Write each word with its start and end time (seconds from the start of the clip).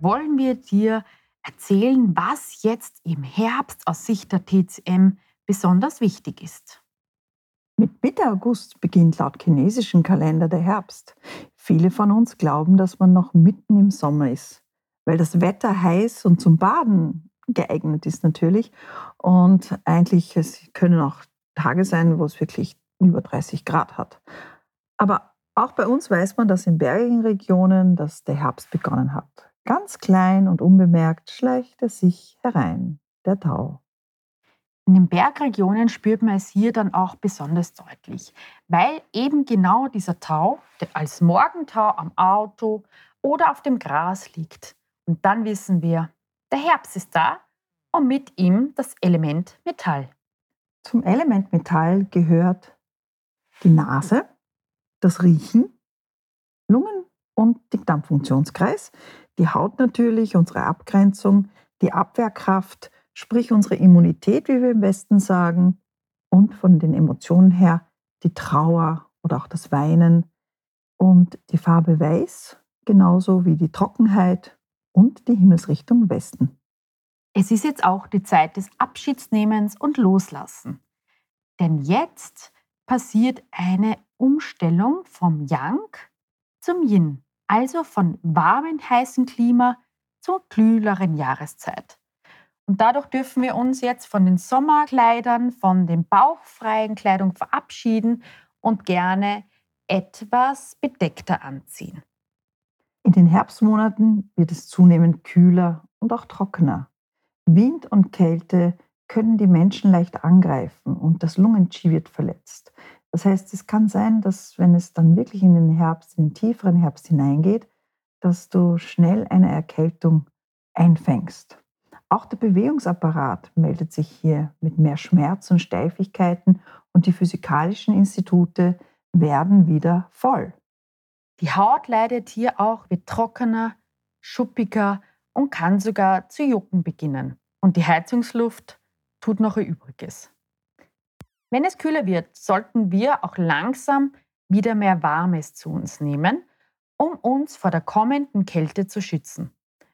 wollen 0.00 0.38
wir 0.38 0.54
dir 0.54 1.04
erzählen, 1.42 2.14
was 2.16 2.62
jetzt 2.62 3.00
im 3.04 3.22
Herbst 3.22 3.86
aus 3.86 4.06
Sicht 4.06 4.32
der 4.32 4.44
TCM 4.44 5.18
besonders 5.46 6.00
wichtig 6.00 6.42
ist. 6.42 6.82
Mit 7.76 8.02
Mitte 8.02 8.30
August 8.30 8.80
beginnt 8.80 9.18
laut 9.18 9.42
chinesischen 9.42 10.02
Kalender 10.02 10.48
der 10.48 10.58
Herbst. 10.58 11.16
Viele 11.56 11.90
von 11.90 12.10
uns 12.10 12.36
glauben, 12.36 12.76
dass 12.76 12.98
man 12.98 13.12
noch 13.12 13.32
mitten 13.32 13.78
im 13.78 13.90
Sommer 13.90 14.30
ist, 14.30 14.62
weil 15.06 15.16
das 15.16 15.40
Wetter 15.40 15.82
heiß 15.82 16.26
und 16.26 16.40
zum 16.40 16.58
Baden 16.58 17.30
geeignet 17.48 18.04
ist 18.04 18.22
natürlich. 18.22 18.70
Und 19.16 19.78
eigentlich, 19.84 20.36
es 20.36 20.70
können 20.74 21.00
auch 21.00 21.22
Tage 21.54 21.84
sein, 21.84 22.18
wo 22.18 22.24
es 22.24 22.38
wirklich 22.38 22.76
über 22.98 23.22
30 23.22 23.64
Grad 23.64 23.96
hat. 23.96 24.20
Aber 24.98 25.32
auch 25.54 25.72
bei 25.72 25.86
uns 25.86 26.10
weiß 26.10 26.36
man, 26.36 26.48
dass 26.48 26.66
in 26.66 26.78
bergigen 26.78 27.22
Regionen 27.22 27.96
dass 27.96 28.24
der 28.24 28.36
Herbst 28.36 28.70
begonnen 28.70 29.14
hat. 29.14 29.49
Ganz 29.64 29.98
klein 29.98 30.48
und 30.48 30.62
unbemerkt 30.62 31.30
schleicht 31.30 31.82
er 31.82 31.88
sich 31.88 32.38
herein, 32.42 32.98
der 33.24 33.38
Tau. 33.38 33.80
In 34.86 34.94
den 34.94 35.08
Bergregionen 35.08 35.88
spürt 35.88 36.22
man 36.22 36.34
es 36.34 36.48
hier 36.48 36.72
dann 36.72 36.94
auch 36.94 37.14
besonders 37.14 37.74
deutlich, 37.74 38.34
weil 38.66 39.02
eben 39.12 39.44
genau 39.44 39.86
dieser 39.86 40.18
Tau 40.18 40.58
als 40.94 41.20
Morgentau 41.20 41.90
am 41.90 42.12
Auto 42.16 42.82
oder 43.22 43.50
auf 43.52 43.62
dem 43.62 43.78
Gras 43.78 44.34
liegt. 44.34 44.74
Und 45.06 45.24
dann 45.24 45.44
wissen 45.44 45.82
wir, 45.82 46.10
der 46.50 46.58
Herbst 46.58 46.96
ist 46.96 47.14
da 47.14 47.38
und 47.92 48.08
mit 48.08 48.32
ihm 48.36 48.72
das 48.74 48.94
Element 49.00 49.60
Metall. 49.64 50.10
Zum 50.82 51.02
Element 51.02 51.52
Metall 51.52 52.06
gehört 52.06 52.76
die 53.62 53.68
Nase, 53.70 54.28
das 55.00 55.22
Riechen, 55.22 55.78
Lungen 56.68 57.04
und 57.34 57.60
Dickdarmfunktionskreis, 57.72 58.90
die 59.40 59.48
Haut 59.48 59.78
natürlich, 59.78 60.36
unsere 60.36 60.64
Abgrenzung, 60.64 61.48
die 61.80 61.94
Abwehrkraft, 61.94 62.90
sprich 63.14 63.52
unsere 63.52 63.74
Immunität, 63.74 64.48
wie 64.48 64.60
wir 64.60 64.72
im 64.72 64.82
Westen 64.82 65.18
sagen, 65.18 65.80
und 66.28 66.54
von 66.54 66.78
den 66.78 66.92
Emotionen 66.92 67.50
her 67.50 67.88
die 68.22 68.34
Trauer 68.34 69.10
oder 69.22 69.38
auch 69.38 69.46
das 69.46 69.72
Weinen 69.72 70.30
und 70.98 71.38
die 71.50 71.56
Farbe 71.56 71.98
Weiß, 71.98 72.58
genauso 72.84 73.46
wie 73.46 73.56
die 73.56 73.72
Trockenheit 73.72 74.58
und 74.92 75.26
die 75.26 75.36
Himmelsrichtung 75.36 76.10
Westen. 76.10 76.60
Es 77.32 77.50
ist 77.50 77.64
jetzt 77.64 77.82
auch 77.82 78.08
die 78.08 78.22
Zeit 78.22 78.58
des 78.58 78.68
Abschiedsnehmens 78.76 79.74
und 79.80 79.96
Loslassen. 79.96 80.80
Denn 81.58 81.78
jetzt 81.78 82.52
passiert 82.84 83.42
eine 83.52 83.96
Umstellung 84.18 85.00
vom 85.06 85.46
Yang 85.46 85.96
zum 86.60 86.82
Yin 86.82 87.24
also 87.50 87.82
von 87.82 88.16
warmem, 88.22 88.78
heißen 88.78 89.26
Klima 89.26 89.76
zur 90.20 90.48
kühleren 90.48 91.16
Jahreszeit. 91.16 91.98
Und 92.66 92.80
dadurch 92.80 93.06
dürfen 93.06 93.42
wir 93.42 93.56
uns 93.56 93.80
jetzt 93.80 94.06
von 94.06 94.24
den 94.24 94.38
Sommerkleidern, 94.38 95.50
von 95.50 95.88
den 95.88 96.06
bauchfreien 96.06 96.94
Kleidung 96.94 97.34
verabschieden 97.34 98.22
und 98.60 98.84
gerne 98.84 99.42
etwas 99.88 100.76
bedeckter 100.76 101.42
anziehen. 101.42 102.04
In 103.02 103.12
den 103.12 103.26
Herbstmonaten 103.26 104.30
wird 104.36 104.52
es 104.52 104.68
zunehmend 104.68 105.24
kühler 105.24 105.88
und 105.98 106.12
auch 106.12 106.26
trockener. 106.26 106.88
Wind 107.46 107.90
und 107.90 108.12
Kälte 108.12 108.78
können 109.08 109.38
die 109.38 109.48
Menschen 109.48 109.90
leicht 109.90 110.22
angreifen 110.22 110.94
und 110.96 111.24
das 111.24 111.36
Lungenqi 111.36 111.90
wird 111.90 112.08
verletzt. 112.08 112.72
Das 113.12 113.24
heißt, 113.24 113.52
es 113.54 113.66
kann 113.66 113.88
sein, 113.88 114.20
dass 114.20 114.58
wenn 114.58 114.74
es 114.74 114.92
dann 114.92 115.16
wirklich 115.16 115.42
in 115.42 115.54
den 115.54 115.70
Herbst, 115.70 116.16
in 116.16 116.28
den 116.28 116.34
tieferen 116.34 116.76
Herbst 116.76 117.08
hineingeht, 117.08 117.68
dass 118.20 118.48
du 118.48 118.78
schnell 118.78 119.26
eine 119.28 119.50
Erkältung 119.50 120.28
einfängst. 120.74 121.58
Auch 122.08 122.26
der 122.26 122.36
Bewegungsapparat 122.36 123.52
meldet 123.54 123.92
sich 123.92 124.08
hier 124.08 124.54
mit 124.60 124.78
mehr 124.78 124.96
Schmerz 124.96 125.50
und 125.50 125.60
Steifigkeiten 125.60 126.60
und 126.92 127.06
die 127.06 127.12
physikalischen 127.12 127.94
Institute 127.94 128.78
werden 129.12 129.66
wieder 129.66 130.08
voll. 130.10 130.52
Die 131.40 131.50
Haut 131.50 131.88
leidet 131.88 132.28
hier 132.28 132.60
auch, 132.60 132.88
wird 132.90 133.06
trockener, 133.06 133.74
schuppiger 134.20 135.02
und 135.32 135.50
kann 135.50 135.80
sogar 135.80 136.28
zu 136.28 136.42
jucken 136.42 136.82
beginnen. 136.82 137.38
Und 137.60 137.76
die 137.76 137.84
Heizungsluft 137.84 138.80
tut 139.20 139.40
noch 139.40 139.56
ihr 139.56 139.66
Übriges. 139.66 140.30
Wenn 141.50 141.64
es 141.64 141.78
kühler 141.78 142.06
wird, 142.06 142.34
sollten 142.36 142.92
wir 142.92 143.24
auch 143.24 143.36
langsam 143.36 144.14
wieder 144.48 144.74
mehr 144.74 145.02
Warmes 145.02 145.54
zu 145.54 145.70
uns 145.70 146.00
nehmen, 146.00 146.44
um 146.96 147.16
uns 147.16 147.56
vor 147.56 147.70
der 147.70 147.80
kommenden 147.80 148.44
Kälte 148.44 148.86
zu 148.86 149.02
schützen. 149.02 149.52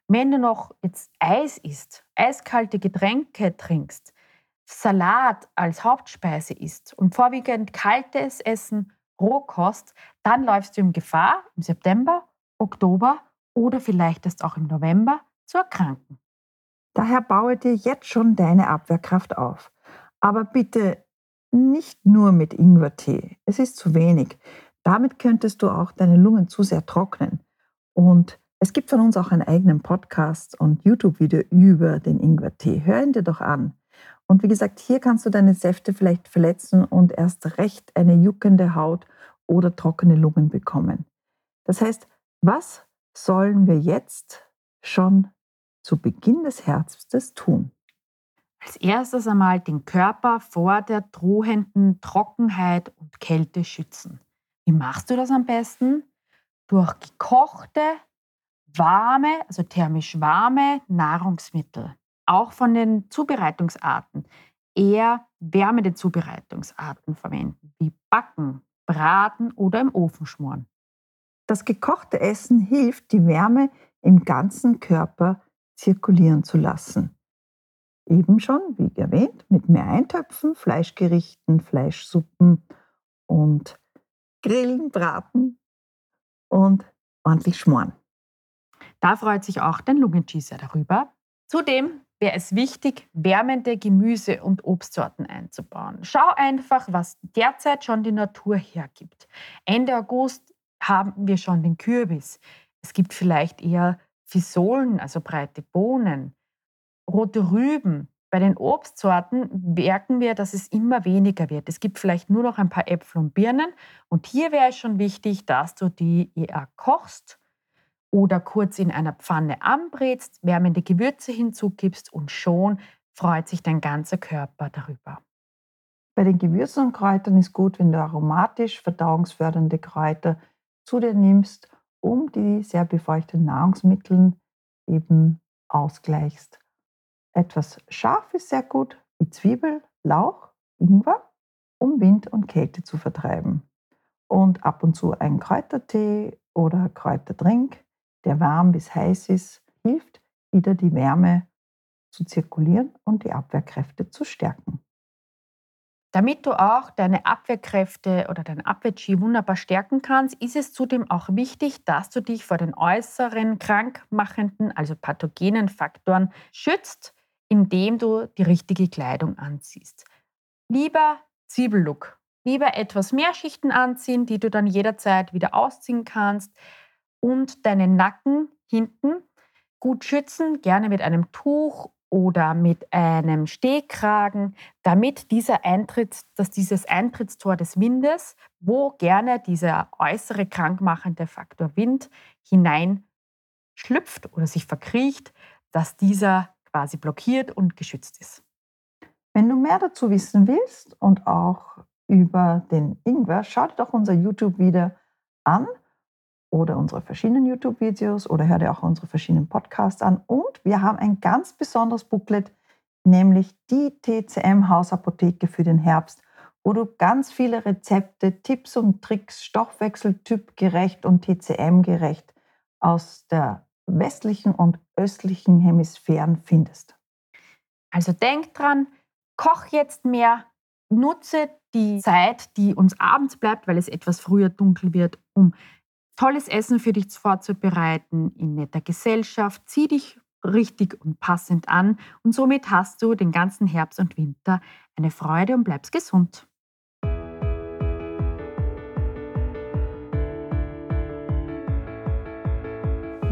Wenn 0.08 0.30
du 0.30 0.38
noch 0.38 0.74
jetzt 0.82 1.10
Eis 1.18 1.58
isst, 1.58 2.04
eiskalte 2.14 2.78
Getränke 2.78 3.56
trinkst, 3.56 4.12
Salat 4.68 5.48
als 5.54 5.84
Hauptspeise 5.84 6.52
isst 6.52 6.92
und 6.94 7.14
vorwiegend 7.14 7.72
kaltes 7.72 8.40
Essen, 8.40 8.92
Rohkost, 9.20 9.94
dann 10.22 10.44
läufst 10.44 10.76
du 10.76 10.80
in 10.80 10.92
Gefahr, 10.92 11.44
im 11.56 11.62
September, 11.62 12.28
Oktober 12.58 13.20
oder 13.54 13.80
vielleicht 13.80 14.26
erst 14.26 14.44
auch 14.44 14.56
im 14.56 14.66
November 14.66 15.20
zu 15.46 15.58
erkranken. 15.58 16.18
Daher 16.94 17.20
baue 17.20 17.56
dir 17.56 17.74
jetzt 17.74 18.06
schon 18.06 18.34
deine 18.36 18.68
Abwehrkraft 18.68 19.38
auf. 19.38 19.70
Aber 20.20 20.44
bitte 20.44 21.05
nicht 21.56 22.04
nur 22.04 22.32
mit 22.32 22.54
Ingwertee. 22.54 23.36
Es 23.44 23.58
ist 23.58 23.76
zu 23.76 23.94
wenig. 23.94 24.38
Damit 24.82 25.18
könntest 25.18 25.62
du 25.62 25.70
auch 25.70 25.92
deine 25.92 26.16
Lungen 26.16 26.48
zu 26.48 26.62
sehr 26.62 26.86
trocknen. 26.86 27.40
Und 27.94 28.38
es 28.60 28.72
gibt 28.72 28.90
von 28.90 29.00
uns 29.00 29.16
auch 29.16 29.32
einen 29.32 29.42
eigenen 29.42 29.80
Podcast 29.80 30.58
und 30.60 30.84
YouTube-Video 30.84 31.42
über 31.50 31.98
den 31.98 32.20
Ingwertee. 32.20 32.82
Hör 32.84 33.02
ihn 33.02 33.12
dir 33.12 33.22
doch 33.22 33.40
an. 33.40 33.74
Und 34.26 34.42
wie 34.42 34.48
gesagt, 34.48 34.80
hier 34.80 35.00
kannst 35.00 35.24
du 35.26 35.30
deine 35.30 35.54
Säfte 35.54 35.92
vielleicht 35.92 36.28
verletzen 36.28 36.84
und 36.84 37.12
erst 37.12 37.58
recht 37.58 37.94
eine 37.96 38.14
juckende 38.14 38.74
Haut 38.74 39.06
oder 39.46 39.76
trockene 39.76 40.16
Lungen 40.16 40.48
bekommen. 40.48 41.06
Das 41.64 41.80
heißt, 41.80 42.08
was 42.42 42.84
sollen 43.16 43.66
wir 43.66 43.78
jetzt 43.78 44.48
schon 44.82 45.28
zu 45.82 46.00
Beginn 46.00 46.44
des 46.44 46.66
Herbstes 46.66 47.34
tun? 47.34 47.70
Als 48.66 48.76
erstes 48.76 49.28
einmal 49.28 49.60
den 49.60 49.84
Körper 49.84 50.40
vor 50.40 50.82
der 50.82 51.02
drohenden 51.02 52.00
Trockenheit 52.00 52.92
und 52.98 53.20
Kälte 53.20 53.62
schützen. 53.62 54.20
Wie 54.66 54.72
machst 54.72 55.08
du 55.08 55.16
das 55.16 55.30
am 55.30 55.46
besten? 55.46 56.02
Durch 56.66 56.98
gekochte, 56.98 57.80
warme, 58.76 59.28
also 59.46 59.62
thermisch 59.62 60.20
warme 60.20 60.80
Nahrungsmittel. 60.88 61.94
Auch 62.26 62.50
von 62.50 62.74
den 62.74 63.08
Zubereitungsarten 63.08 64.26
eher 64.74 65.24
wärmende 65.38 65.94
Zubereitungsarten 65.94 67.14
verwenden, 67.14 67.72
wie 67.78 67.92
Backen, 68.10 68.62
Braten 68.84 69.52
oder 69.52 69.80
im 69.80 69.94
Ofen 69.94 70.26
schmoren. 70.26 70.66
Das 71.46 71.64
gekochte 71.64 72.18
Essen 72.18 72.58
hilft, 72.58 73.12
die 73.12 73.24
Wärme 73.26 73.70
im 74.02 74.24
ganzen 74.24 74.80
Körper 74.80 75.40
zirkulieren 75.76 76.42
zu 76.42 76.58
lassen. 76.58 77.15
Eben 78.06 78.38
schon, 78.38 78.60
wie 78.78 78.92
erwähnt, 78.96 79.44
mit 79.48 79.68
mehr 79.68 79.86
Eintöpfen, 79.86 80.54
Fleischgerichten, 80.54 81.60
Fleischsuppen 81.60 82.66
und 83.26 83.78
Grillen, 84.42 84.90
Braten 84.90 85.58
und 86.48 86.84
ordentlich 87.24 87.58
schmoren. 87.58 87.92
Da 89.00 89.16
freut 89.16 89.44
sich 89.44 89.60
auch 89.60 89.80
dein 89.80 89.96
Lungencheeser 89.96 90.56
darüber. 90.56 91.12
Zudem 91.48 92.00
wäre 92.20 92.34
es 92.34 92.54
wichtig, 92.54 93.08
wärmende 93.12 93.76
Gemüse- 93.76 94.42
und 94.42 94.64
Obstsorten 94.64 95.26
einzubauen. 95.26 95.98
Schau 96.02 96.28
einfach, 96.36 96.86
was 96.90 97.18
derzeit 97.22 97.84
schon 97.84 98.02
die 98.02 98.12
Natur 98.12 98.56
hergibt. 98.56 99.28
Ende 99.64 99.96
August 99.96 100.54
haben 100.82 101.26
wir 101.26 101.36
schon 101.36 101.62
den 101.62 101.76
Kürbis. 101.76 102.38
Es 102.82 102.92
gibt 102.92 103.12
vielleicht 103.12 103.60
eher 103.60 103.98
Fisolen, 104.24 105.00
also 105.00 105.20
breite 105.20 105.62
Bohnen 105.62 106.34
rote 107.10 107.50
Rüben. 107.50 108.08
Bei 108.30 108.38
den 108.38 108.56
Obstsorten 108.56 109.74
merken 109.74 110.20
wir, 110.20 110.34
dass 110.34 110.52
es 110.52 110.68
immer 110.68 111.04
weniger 111.04 111.48
wird. 111.48 111.68
Es 111.68 111.80
gibt 111.80 111.98
vielleicht 111.98 112.28
nur 112.28 112.42
noch 112.42 112.58
ein 112.58 112.68
paar 112.68 112.88
Äpfel 112.88 113.18
und 113.18 113.34
Birnen. 113.34 113.72
Und 114.08 114.26
hier 114.26 114.52
wäre 114.52 114.68
es 114.68 114.76
schon 114.76 114.98
wichtig, 114.98 115.46
dass 115.46 115.74
du 115.74 115.88
die 115.88 116.32
eher 116.34 116.68
kochst 116.76 117.38
oder 118.10 118.40
kurz 118.40 118.78
in 118.78 118.90
einer 118.90 119.12
Pfanne 119.12 119.62
anbrätst, 119.62 120.38
wärmende 120.42 120.82
Gewürze 120.82 121.32
hinzugibst 121.32 122.12
und 122.12 122.30
schon 122.30 122.80
freut 123.12 123.48
sich 123.48 123.62
dein 123.62 123.80
ganzer 123.80 124.18
Körper 124.18 124.70
darüber. 124.70 125.22
Bei 126.16 126.24
den 126.24 126.38
Gewürzen 126.38 126.86
und 126.86 126.92
Kräutern 126.92 127.36
ist 127.36 127.52
gut, 127.52 127.78
wenn 127.78 127.92
du 127.92 127.98
aromatisch 127.98 128.80
verdauungsfördernde 128.80 129.78
Kräuter 129.78 130.38
zu 130.84 130.98
dir 130.98 131.14
nimmst, 131.14 131.68
um 132.00 132.32
die 132.32 132.62
sehr 132.62 132.84
befeuchteten 132.84 133.44
Nahrungsmittel 133.44 134.32
eben 134.86 135.40
ausgleichst. 135.68 136.58
Etwas 137.36 137.76
scharf 137.90 138.32
ist 138.32 138.48
sehr 138.48 138.62
gut, 138.62 138.96
wie 139.18 139.28
Zwiebel, 139.28 139.82
Lauch, 140.02 140.48
Ingwer, 140.78 141.30
um 141.78 142.00
Wind 142.00 142.28
und 142.28 142.46
Kälte 142.46 142.82
zu 142.82 142.96
vertreiben. 142.96 143.62
Und 144.26 144.64
ab 144.64 144.82
und 144.82 144.96
zu 144.96 145.12
ein 145.12 145.38
Kräutertee 145.38 146.40
oder 146.54 146.88
Kräuterdrink, 146.88 147.84
der 148.24 148.40
warm 148.40 148.72
bis 148.72 148.94
heiß 148.94 149.28
ist, 149.28 149.62
hilft 149.84 150.22
wieder 150.50 150.74
die 150.74 150.94
Wärme 150.94 151.46
zu 152.10 152.24
zirkulieren 152.24 152.94
und 153.04 153.24
die 153.24 153.32
Abwehrkräfte 153.32 154.08
zu 154.08 154.24
stärken. 154.24 154.80
Damit 156.12 156.46
du 156.46 156.58
auch 156.58 156.88
deine 156.90 157.26
Abwehrkräfte 157.26 158.28
oder 158.30 158.44
dein 158.44 158.64
Abwehr-Chi 158.64 159.20
wunderbar 159.20 159.56
stärken 159.56 160.00
kannst, 160.00 160.40
ist 160.40 160.56
es 160.56 160.72
zudem 160.72 161.10
auch 161.10 161.28
wichtig, 161.30 161.84
dass 161.84 162.08
du 162.08 162.22
dich 162.22 162.46
vor 162.46 162.56
den 162.56 162.74
äußeren 162.74 163.58
krankmachenden, 163.58 164.72
also 164.74 164.96
pathogenen 164.96 165.68
Faktoren 165.68 166.32
schützt, 166.52 167.12
indem 167.48 167.98
du 167.98 168.26
die 168.38 168.42
richtige 168.42 168.88
Kleidung 168.88 169.38
anziehst. 169.38 170.04
Lieber 170.68 171.18
Zwiebellook, 171.48 172.18
lieber 172.44 172.76
etwas 172.76 173.12
mehr 173.12 173.34
Schichten 173.34 173.70
anziehen, 173.70 174.26
die 174.26 174.38
du 174.38 174.50
dann 174.50 174.66
jederzeit 174.66 175.32
wieder 175.32 175.54
ausziehen 175.54 176.04
kannst 176.04 176.52
und 177.20 177.64
deinen 177.66 177.96
Nacken 177.96 178.48
hinten 178.68 179.22
gut 179.80 180.04
schützen, 180.04 180.62
gerne 180.62 180.88
mit 180.88 181.02
einem 181.02 181.30
Tuch 181.32 181.90
oder 182.10 182.54
mit 182.54 182.92
einem 182.92 183.46
Stehkragen, 183.46 184.56
damit 184.82 185.30
dieser 185.30 185.64
Eintritt, 185.64 186.22
dass 186.34 186.50
dieses 186.50 186.86
Eintrittstor 186.86 187.56
des 187.56 187.78
Windes, 187.78 188.36
wo 188.60 188.90
gerne 188.92 189.40
dieser 189.40 189.88
äußere 189.98 190.46
krankmachende 190.46 191.26
Faktor 191.26 191.76
Wind 191.76 192.10
hineinschlüpft 192.42 194.32
oder 194.32 194.46
sich 194.46 194.66
verkriecht, 194.66 195.32
dass 195.72 195.96
dieser 195.96 196.55
quasi 196.76 196.98
blockiert 196.98 197.56
und 197.56 197.74
geschützt 197.74 198.20
ist. 198.20 198.42
Wenn 199.32 199.48
du 199.48 199.56
mehr 199.56 199.78
dazu 199.78 200.10
wissen 200.10 200.46
willst 200.46 200.94
und 201.00 201.26
auch 201.26 201.78
über 202.06 202.66
den 202.70 203.00
Ingwer, 203.04 203.44
schau 203.44 203.66
dir 203.66 203.76
doch 203.76 203.94
unser 203.94 204.12
YouTube-Video 204.12 204.90
an 205.44 205.66
oder 206.50 206.76
unsere 206.76 207.00
verschiedenen 207.00 207.46
YouTube-Videos 207.46 208.28
oder 208.28 208.46
hör 208.46 208.58
dir 208.58 208.70
auch 208.70 208.82
unsere 208.82 209.06
verschiedenen 209.06 209.48
Podcasts 209.48 210.02
an. 210.02 210.22
Und 210.26 210.60
wir 210.64 210.82
haben 210.82 210.98
ein 210.98 211.18
ganz 211.20 211.54
besonderes 211.54 212.04
Booklet, 212.04 212.52
nämlich 213.04 213.54
die 213.70 213.98
TCM-Hausapotheke 214.02 215.46
für 215.46 215.64
den 215.64 215.78
Herbst, 215.78 216.20
wo 216.62 216.74
du 216.74 216.84
ganz 216.98 217.32
viele 217.32 217.64
Rezepte, 217.64 218.42
Tipps 218.42 218.76
und 218.76 219.00
Tricks, 219.00 219.42
Stoffwechseltyp 219.42 220.58
gerecht 220.58 221.06
und 221.06 221.24
TCM 221.24 221.80
gerecht 221.80 222.34
aus 222.80 223.26
der 223.28 223.65
westlichen 223.86 224.54
und 224.54 224.78
östlichen 224.96 225.60
Hemisphären 225.60 226.36
findest. 226.36 226.96
Also 227.90 228.12
denk 228.12 228.54
dran, 228.54 228.88
koch 229.36 229.66
jetzt 229.66 230.04
mehr, 230.04 230.44
nutze 230.90 231.50
die 231.74 232.00
Zeit, 232.00 232.56
die 232.56 232.74
uns 232.74 232.98
abends 232.98 233.36
bleibt, 233.36 233.66
weil 233.66 233.78
es 233.78 233.88
etwas 233.88 234.20
früher 234.20 234.48
dunkel 234.48 234.92
wird, 234.92 235.18
um 235.34 235.54
tolles 236.16 236.48
Essen 236.48 236.78
für 236.78 236.92
dich 236.92 237.10
vorzubereiten 237.10 238.32
in 238.36 238.54
netter 238.54 238.80
Gesellschaft. 238.80 239.62
Zieh 239.66 239.88
dich 239.88 240.18
richtig 240.44 240.98
und 241.04 241.20
passend 241.20 241.68
an 241.68 241.98
und 242.22 242.32
somit 242.32 242.70
hast 242.70 243.02
du 243.02 243.14
den 243.14 243.32
ganzen 243.32 243.66
Herbst 243.66 243.98
und 243.98 244.16
Winter 244.16 244.60
eine 244.96 245.10
Freude 245.10 245.54
und 245.54 245.64
bleibst 245.64 245.92
gesund. 245.92 246.46